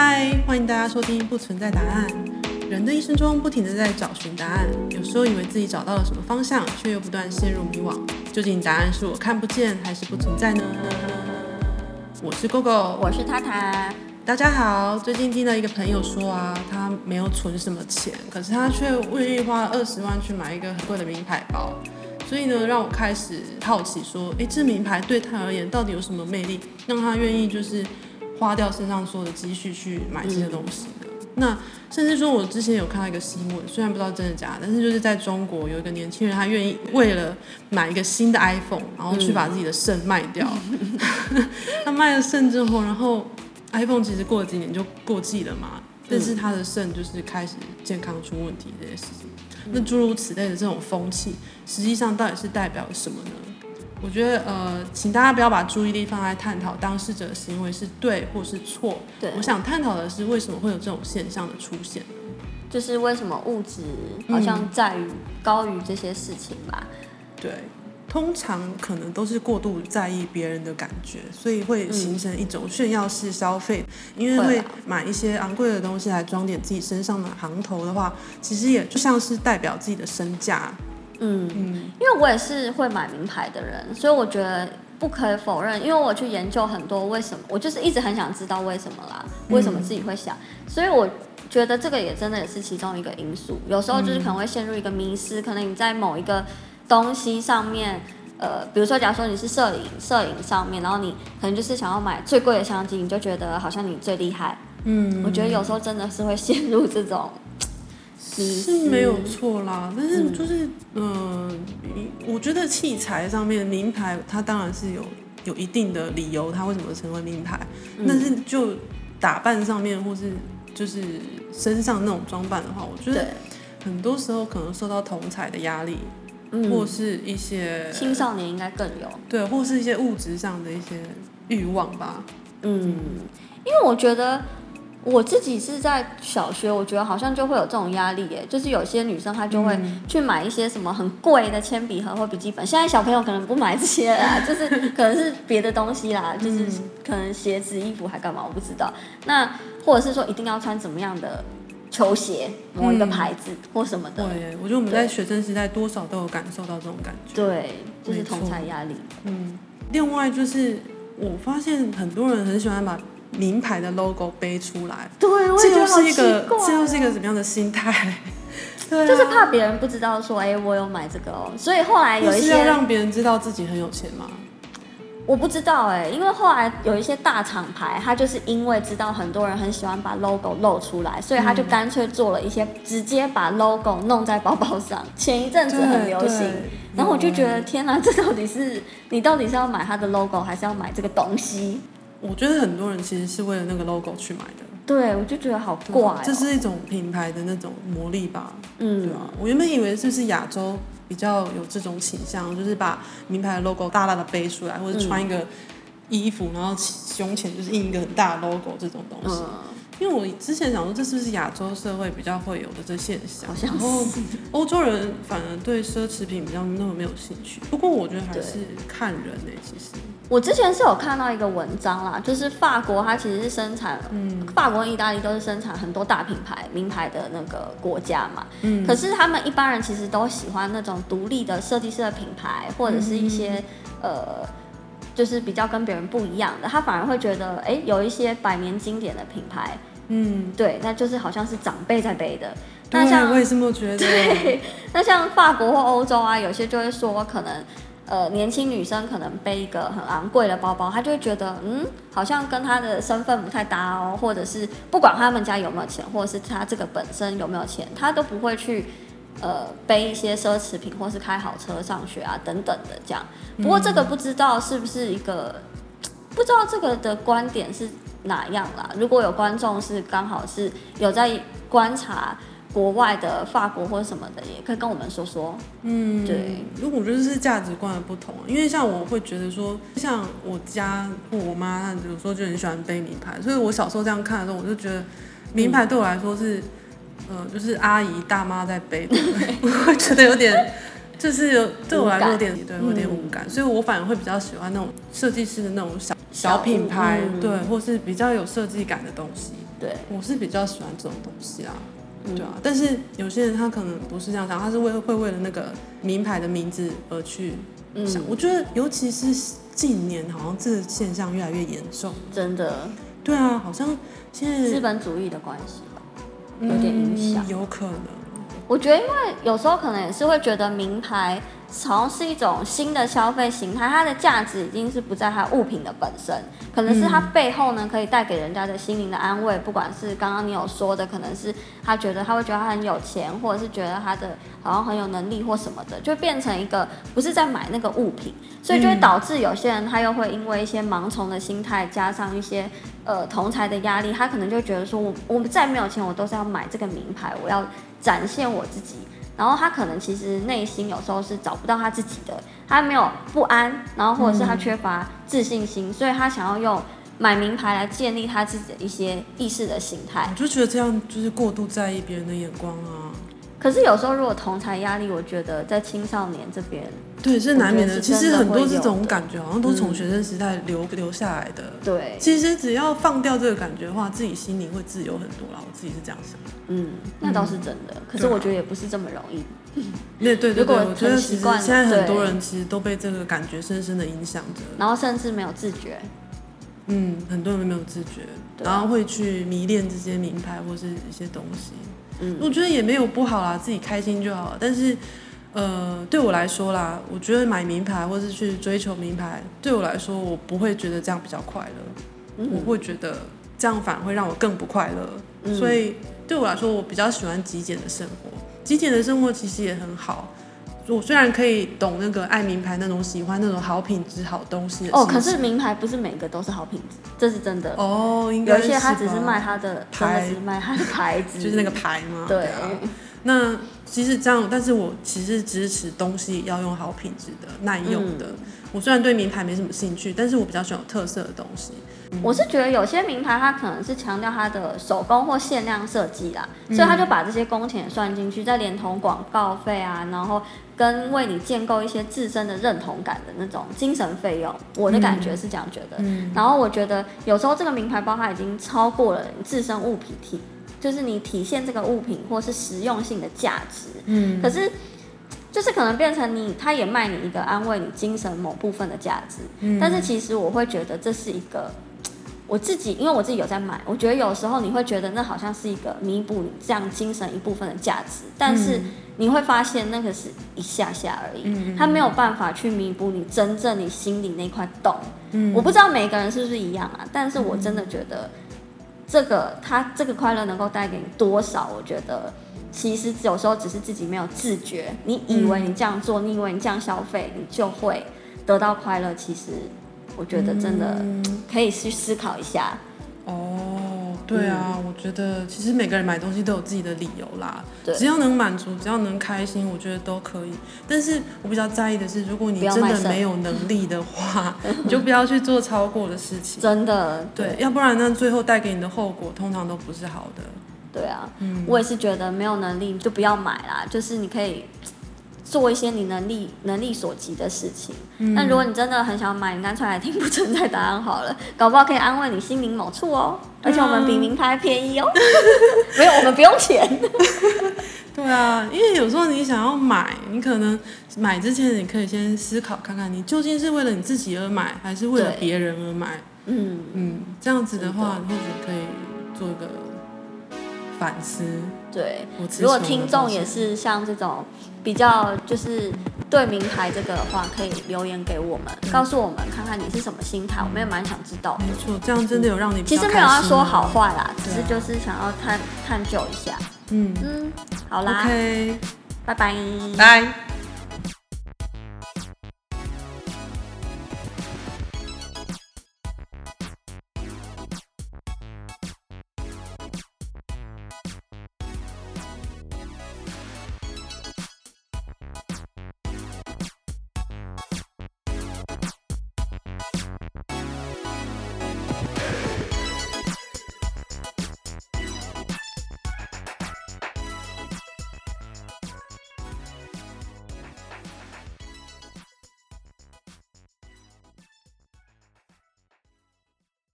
[0.00, 2.06] 嗨，欢迎大家收听《不存在答案》。
[2.70, 7.98] 人的一生中不停地在找寻答案，有时候以为自己找到了什么方向，却又不断陷入迷惘。
[8.32, 10.62] 究竟答案是我看不见，还是不存在呢？
[12.22, 13.92] 我是 GoGo，我是塔塔。
[14.24, 21.74] 大家好，最近听到一个朋友说啊，他没有存什么钱，可是他却愿意花二十万去买一个很贵的名牌包。
[22.28, 27.84] 所以呢，让我开始好奇说，诶，这名牌对他而言到底有什么魅力，让他愿意就是
[28.38, 31.06] 花掉身上所有的积蓄去买这些东西的？
[31.06, 31.58] 嗯、那
[31.90, 37.36] 甚至说，我之前有看到一个新闻，虽然不知道真的假的，但是就是在中国有一个年轻人，他愿意为了
[37.70, 40.48] 买一个新的 iPhone，然后去把自己的肾卖掉。
[40.70, 40.98] 嗯、
[41.84, 43.26] 他卖了肾之后，然后
[43.72, 49.28] iPhone 其实过了几年就过季了嘛，但是他的肾就是开始健康出问题这些事情。
[49.72, 51.34] 那诸如此类的这种风气，
[51.66, 53.30] 实际上到底是代表什么呢？
[54.00, 58.98] 我觉得，呃，请大家不要把注意力放在探讨当事者的行为是对或是错。
[59.20, 62.02] 对，我想探讨的是为什么会有这种现象的出现。
[62.70, 63.82] 就是为什么物质
[64.28, 66.86] 好像在于、嗯、高于这些事情吧？
[67.40, 67.52] 对。
[68.08, 73.84] 通常可能都是过度在意别人的感觉，所以会形成一种炫耀式消费。
[74.16, 80.72] 嗯、因为会买一些昂贵的东西来装点自己身上的行头的话，其实也就像是代表自己的身价。
[81.18, 85.82] 嗯嗯，因为我也是会买名牌的人，所以我觉得不可以否认。
[85.82, 91.08] 因为我去研究很多为什么，我就是一直很想知道为什么啦，为什么自己会想，嗯、所以我
[91.50, 93.58] 觉得这个也真的也是其中一个因素。
[93.68, 96.44] 有时候就是可能会陷入一个迷失，可能你在某一个。
[96.88, 98.00] 东西上面，
[98.38, 104.56] 呃，比如说，假如说你是摄影，摄影上面，然后你可能就是想要买最贵的相机，你就觉得好像你最厉害。
[104.84, 107.30] 嗯，我觉得有时候真的是会陷入这种，
[108.42, 109.92] 是没有错啦。
[109.96, 111.04] 但是就是，嗯、
[111.44, 111.54] 呃，
[112.26, 115.02] 我觉得器材上面名牌，它当然是有
[115.44, 117.58] 有一定的理由，它为什么成为名牌。
[117.98, 118.74] 嗯、但是就
[119.20, 120.32] 打扮上面，或是
[120.74, 121.02] 就是
[121.52, 123.28] 身上那种装扮的话，我觉得
[123.84, 125.98] 很多时候可能受到同彩的压力。
[126.70, 131.02] 或是一些青少年应该更有对，或是一些物质上的一些
[131.48, 132.24] 欲望吧。
[132.62, 132.80] 嗯，
[133.66, 134.42] 因为我觉得
[135.10, 142.66] 我自己是在小学，我觉得好像就会有这种压力耶，就是有些女生她就会去买一些什么很贵的铅笔盒或笔记本。
[142.66, 146.66] 现在小朋友可能不买这些啦，就是 可能是别的东西啦，就是
[147.06, 148.92] 可能鞋子、衣服还干嘛，我不知道。
[149.24, 149.50] 那
[149.84, 151.44] 或者是说一定要穿怎么样的？
[151.90, 154.22] 球鞋，某一个牌子或什么的。
[154.22, 157.34] 嗯、对，我觉得我们在学生时代多少都有感受到这种感觉。
[157.34, 157.70] 对，
[158.04, 158.94] 就是同侪压力。
[159.24, 159.58] 嗯，
[159.90, 160.78] 另外就是
[161.16, 163.00] 我发现很多人很喜欢把
[163.30, 165.10] 名牌的 logo 背出来。
[165.18, 166.12] 对，我也觉得好奇怪。
[166.12, 168.14] 这又是一个，这又是一个什么样的心态？
[168.88, 171.50] 对、啊，就是怕别人不知道说，哎、欸，我有买这个哦。
[171.56, 174.26] 所以后来有一些要让别人知道自己很有钱吗？
[175.26, 185.04] 我不知道哎、欸，因为后来有一些大厂牌，他就是因为知道很多人很喜欢把 logo 露出来，所以他就干脆做了一些直接把 logo 弄在包包上。
[185.14, 186.50] 前一阵子很流行，
[186.96, 191.82] 然后我就觉得天哪，这到底是你到底是要买他的 logo，还是要买这个东西？
[192.20, 194.64] 我觉得很多人其实是为了那个 logo 去买的。
[194.86, 198.54] 对，我就觉得好怪、喔，这是一种品牌的那种魔力吧？
[198.78, 200.78] 嗯，对啊，我原本以为是不是亚洲。
[201.08, 205.42] 比较有这种倾向，就是把名牌的 logo 大大的背出来，或者穿一个
[206.10, 209.40] 衣服，然后胸前就是印一个很大的 logo 这种东西。
[209.40, 209.48] 嗯
[209.98, 213.50] 因为我之前想说，这是不是亚洲社会比较会有的这现象？
[213.62, 214.04] 然后
[214.52, 217.60] 欧洲人反而对奢侈品比较那么没有兴趣。
[217.70, 219.58] 不过我觉得还是看人呢、欸。
[219.62, 228.46] 其实我之前是有看到一个文章啦，就是法国它其实是生产，嗯，法国跟意大利都是生产很多大品牌、名牌的那个国家嘛。
[228.62, 228.86] 嗯。
[228.86, 233.58] 可是他们一般人其实都喜欢那种独立的设计师的品牌，或者是一些、
[234.02, 234.48] 嗯、呃。
[235.18, 242.54] 就是比较跟别人不一样的，他反而会觉得，哎，有一些百年经典的品牌，嗯，对，那就是好像是长辈在背的。
[242.92, 243.98] 那像我也这么觉得。
[243.98, 244.60] 对，
[244.92, 247.52] 那像法国或欧洲啊，有些就会说，可能
[248.06, 258.84] 呃年轻女生可能背一个很昂贵的包包，她就会觉得，嗯，好像跟她的身份不太搭哦，或者是不管他们家有没有钱，或者是她这个本身有没有钱，她都不会去。
[259.40, 263.24] 呃，背一些奢侈品，或是开好车上学啊，等等的这样。
[263.56, 265.54] 不过这个不知道是不是一个，
[266.02, 267.88] 嗯、不知道这个的观点是
[268.24, 268.90] 哪样啦。
[268.96, 272.36] 如果有观众是刚好是有在观察
[272.72, 275.56] 国外的法国或什么的，也可以跟我们说说。
[275.82, 276.64] 嗯，对。
[276.74, 285.04] 如果我觉得是价值观的不同，因为像我会觉得说，像我家或我妈，她有时候就很喜欢背名牌，所以我小时候这样看的时候，我就觉得
[285.52, 286.58] 名牌对我来说是。
[286.58, 286.62] 嗯
[287.30, 289.16] 嗯，就是阿姨大妈在背的，
[289.62, 290.72] 我会觉得有点，
[291.18, 299.52] 就是有对我来说有点对，有点无感，嗯、所以我反而会比较喜欢那种设计师的那种小小品牌，嗯、对，或是比较有设计感的东西。
[299.80, 301.74] 对，我是比较喜欢这种东西啊。
[302.24, 305.72] 对啊，但是有些人他可能不是这样想，他是为会为了那个
[306.02, 307.54] 名牌的名字而去
[308.04, 308.20] 想。
[308.20, 309.32] 嗯、我觉得，尤其是
[309.72, 312.12] 近年，好像这个现象越来越严重。
[312.32, 312.88] 真的。
[313.24, 313.96] 对啊，好像
[314.32, 315.87] 现在资本主义的关系吧，
[316.60, 317.48] 有点影响、嗯。
[317.48, 317.94] 有可能。
[318.66, 319.12] 我觉得，因为
[319.44, 321.40] 有时候可能也是会觉得名牌。
[321.70, 326.34] 好像是一种新的消费形态，它的价值已经是不在它物品的本身，
[326.74, 329.58] 可能是它背后呢可以带给人家的心灵的安慰。
[329.58, 331.54] 不管是刚刚你有说的，可能是
[331.84, 342.68] 他觉得他会觉得他很有钱，或者是觉得他的好像很有能力或什么的，就变成一个不是在买那个物品，所以就会导致有些人他又会因为一些盲从的心态，加上一些
[343.04, 347.62] 呃同财的压力，他可能就觉得说我我们再没有钱，我都是要买这个名牌，我要
[348.00, 348.96] 展现我自己。
[349.38, 356.82] 然后他可能其实内心有时候是找不到他自己的，他没有不安，然后或者是他缺乏自信心，所以他想要用
[357.18, 360.28] 买名牌来建立他自己的一些意识的形态。
[360.28, 363.07] 我就觉得这样就是过度在意别人的眼光啊。
[363.58, 366.84] 可是有时候如果同才压力，我觉得在青少年这边，
[367.22, 368.00] 对，是难免的。
[368.00, 371.64] 其实很多这种感觉好像都是从学生时代留、嗯、留下来的。
[371.84, 375.58] 对，其实只要放掉这个感觉的话，自己心里会自由很多啦。
[375.60, 376.38] 我自己是这样想。
[376.68, 377.94] 嗯，那倒是真的。
[377.96, 379.42] 嗯、可是我觉得也不是这么容易。
[380.20, 386.00] 对对对对， 我觉得其实现在很多人其实都被这个感觉深深的影响着，然后甚至没有自觉。
[386.88, 388.22] 嗯，很多人没有自觉，
[388.64, 391.72] 然后会去迷恋这些名牌或是一些东西。
[392.20, 394.56] 嗯，我觉得也没有不好啦，自己开心就好了。
[394.58, 394.96] 但是，
[395.52, 402.02] 呃，对我来说啦，我觉得买名牌或是去追求名牌，对我来说，我不会觉得这样比较快乐。
[402.38, 403.18] 嗯，我会觉得
[403.58, 405.10] 这样反而会让我更不快乐。
[405.44, 405.94] 嗯，所以
[406.26, 408.30] 对我来说，我比较喜欢极简的生活。
[408.64, 410.32] 极简的生活其实也很好。
[410.88, 418.30] 我虽然可以懂那个爱名牌那种喜欢那种好品质好东西哦，可是名牌不是每个都是好品质，这是真的哦。
[418.32, 422.24] 应该有一些他只是卖他的牌，真的是卖他的牌子， 就是那个牌吗。
[422.26, 422.48] 对。
[423.28, 423.54] 那
[423.84, 428.28] 其实这样，但是我其实支持东西要用好品质的、耐用的。
[428.28, 431.72] 嗯我虽然对名牌没什么兴趣，但是我比较喜欢有特色的东西。
[432.12, 440.42] 嗯、我是觉得有些名牌它可能是强调它的手工或限量设计啦，嗯、所以他就把这些工钱算进去，再连同广告费啊，然后
[440.76, 444.54] 跟为你建构一些自身的认同感的那种精神费用。
[444.76, 445.96] 我的感觉是这样觉得。
[446.00, 450.38] 嗯、然后我觉得有时候这个名牌包它已经超过了你自身物品体，
[450.80, 453.88] 就是你体现这个物品或是实用性的价值。
[454.06, 454.70] 嗯，可是。
[455.50, 461.70] 就是可能变成你，他也卖你一个安慰你精神某部分的价值，嗯、但是其实我会觉得这是一个
[462.46, 468.78] 我自己，因为我自己有在买，我觉得有时候你会觉得那好像是一个弥补你这样精神一部分的价值，但是
[469.16, 474.94] 你会发现那个是一下下而已，嗯、它没有办法去弥补你真正你心里那块洞。
[475.32, 478.28] 嗯、我不知道每个人是不是一样啊，但是我真的觉得
[479.08, 482.32] 这个他这个快乐能够带给你多少，我觉得。
[482.70, 488.04] 其实有时候只是自己没有自觉，你以为你这样做，嗯、你以为你这样消费，你就会
[488.44, 489.14] 得到快乐。
[489.14, 489.52] 其实
[490.18, 491.02] 我觉得真的
[491.50, 492.76] 可以去思考一下。
[493.24, 493.87] 哦，
[494.28, 497.64] 对啊，嗯、我觉得其实每个人买东西都有自己的理由啦。
[497.84, 500.52] 对只要能满足，只要能开心，我觉得都可以。
[500.86, 504.54] 但是我比较在意的是，如果你真的没有能力的话，
[504.84, 506.62] 你就不要去做超过的事情。
[506.62, 510.42] 真的，对，对，要不然那最后带给你的后果通常都不是好的。
[510.90, 514.64] 对啊，嗯，我也是觉得没有能力就不要买啦，就是你可以
[515.50, 517.94] 做一些你能力能力所及的事情。
[518.18, 523.38] 嗯，但如果你真的很想买，你干脆来听不存在答案好了， 搞不好可以安慰你心灵某处哦。
[523.62, 525.06] 而且我们比名牌便宜哦，
[525.98, 526.86] 没有，我们不用钱。
[528.14, 530.78] 对啊，因为有时候你想要买，你可能
[531.16, 536.20] 买之前你可以先思考看看，你究竟是为了你自己而买，还是为了别人而买？
[536.46, 538.82] 嗯嗯，这样子的话，你或许可以
[539.38, 539.68] 做一个。
[540.98, 541.44] 反思，
[541.92, 542.26] 对。
[542.60, 544.44] 如果听众也是像这种
[544.82, 545.92] 比较，就是
[546.28, 551.64] 对名牌这个的话，可以留言给我们，嗯、告诉我们看看你是什么心态，我们也蛮想知道的。
[551.64, 556.58] 没错，这样真的有让你其实没有要说好坏啦，只是就是想要探探究一下。
[556.90, 557.52] 嗯嗯，
[557.88, 558.78] 好啦，OK，
[559.24, 559.54] 拜拜，
[559.96, 560.47] 拜。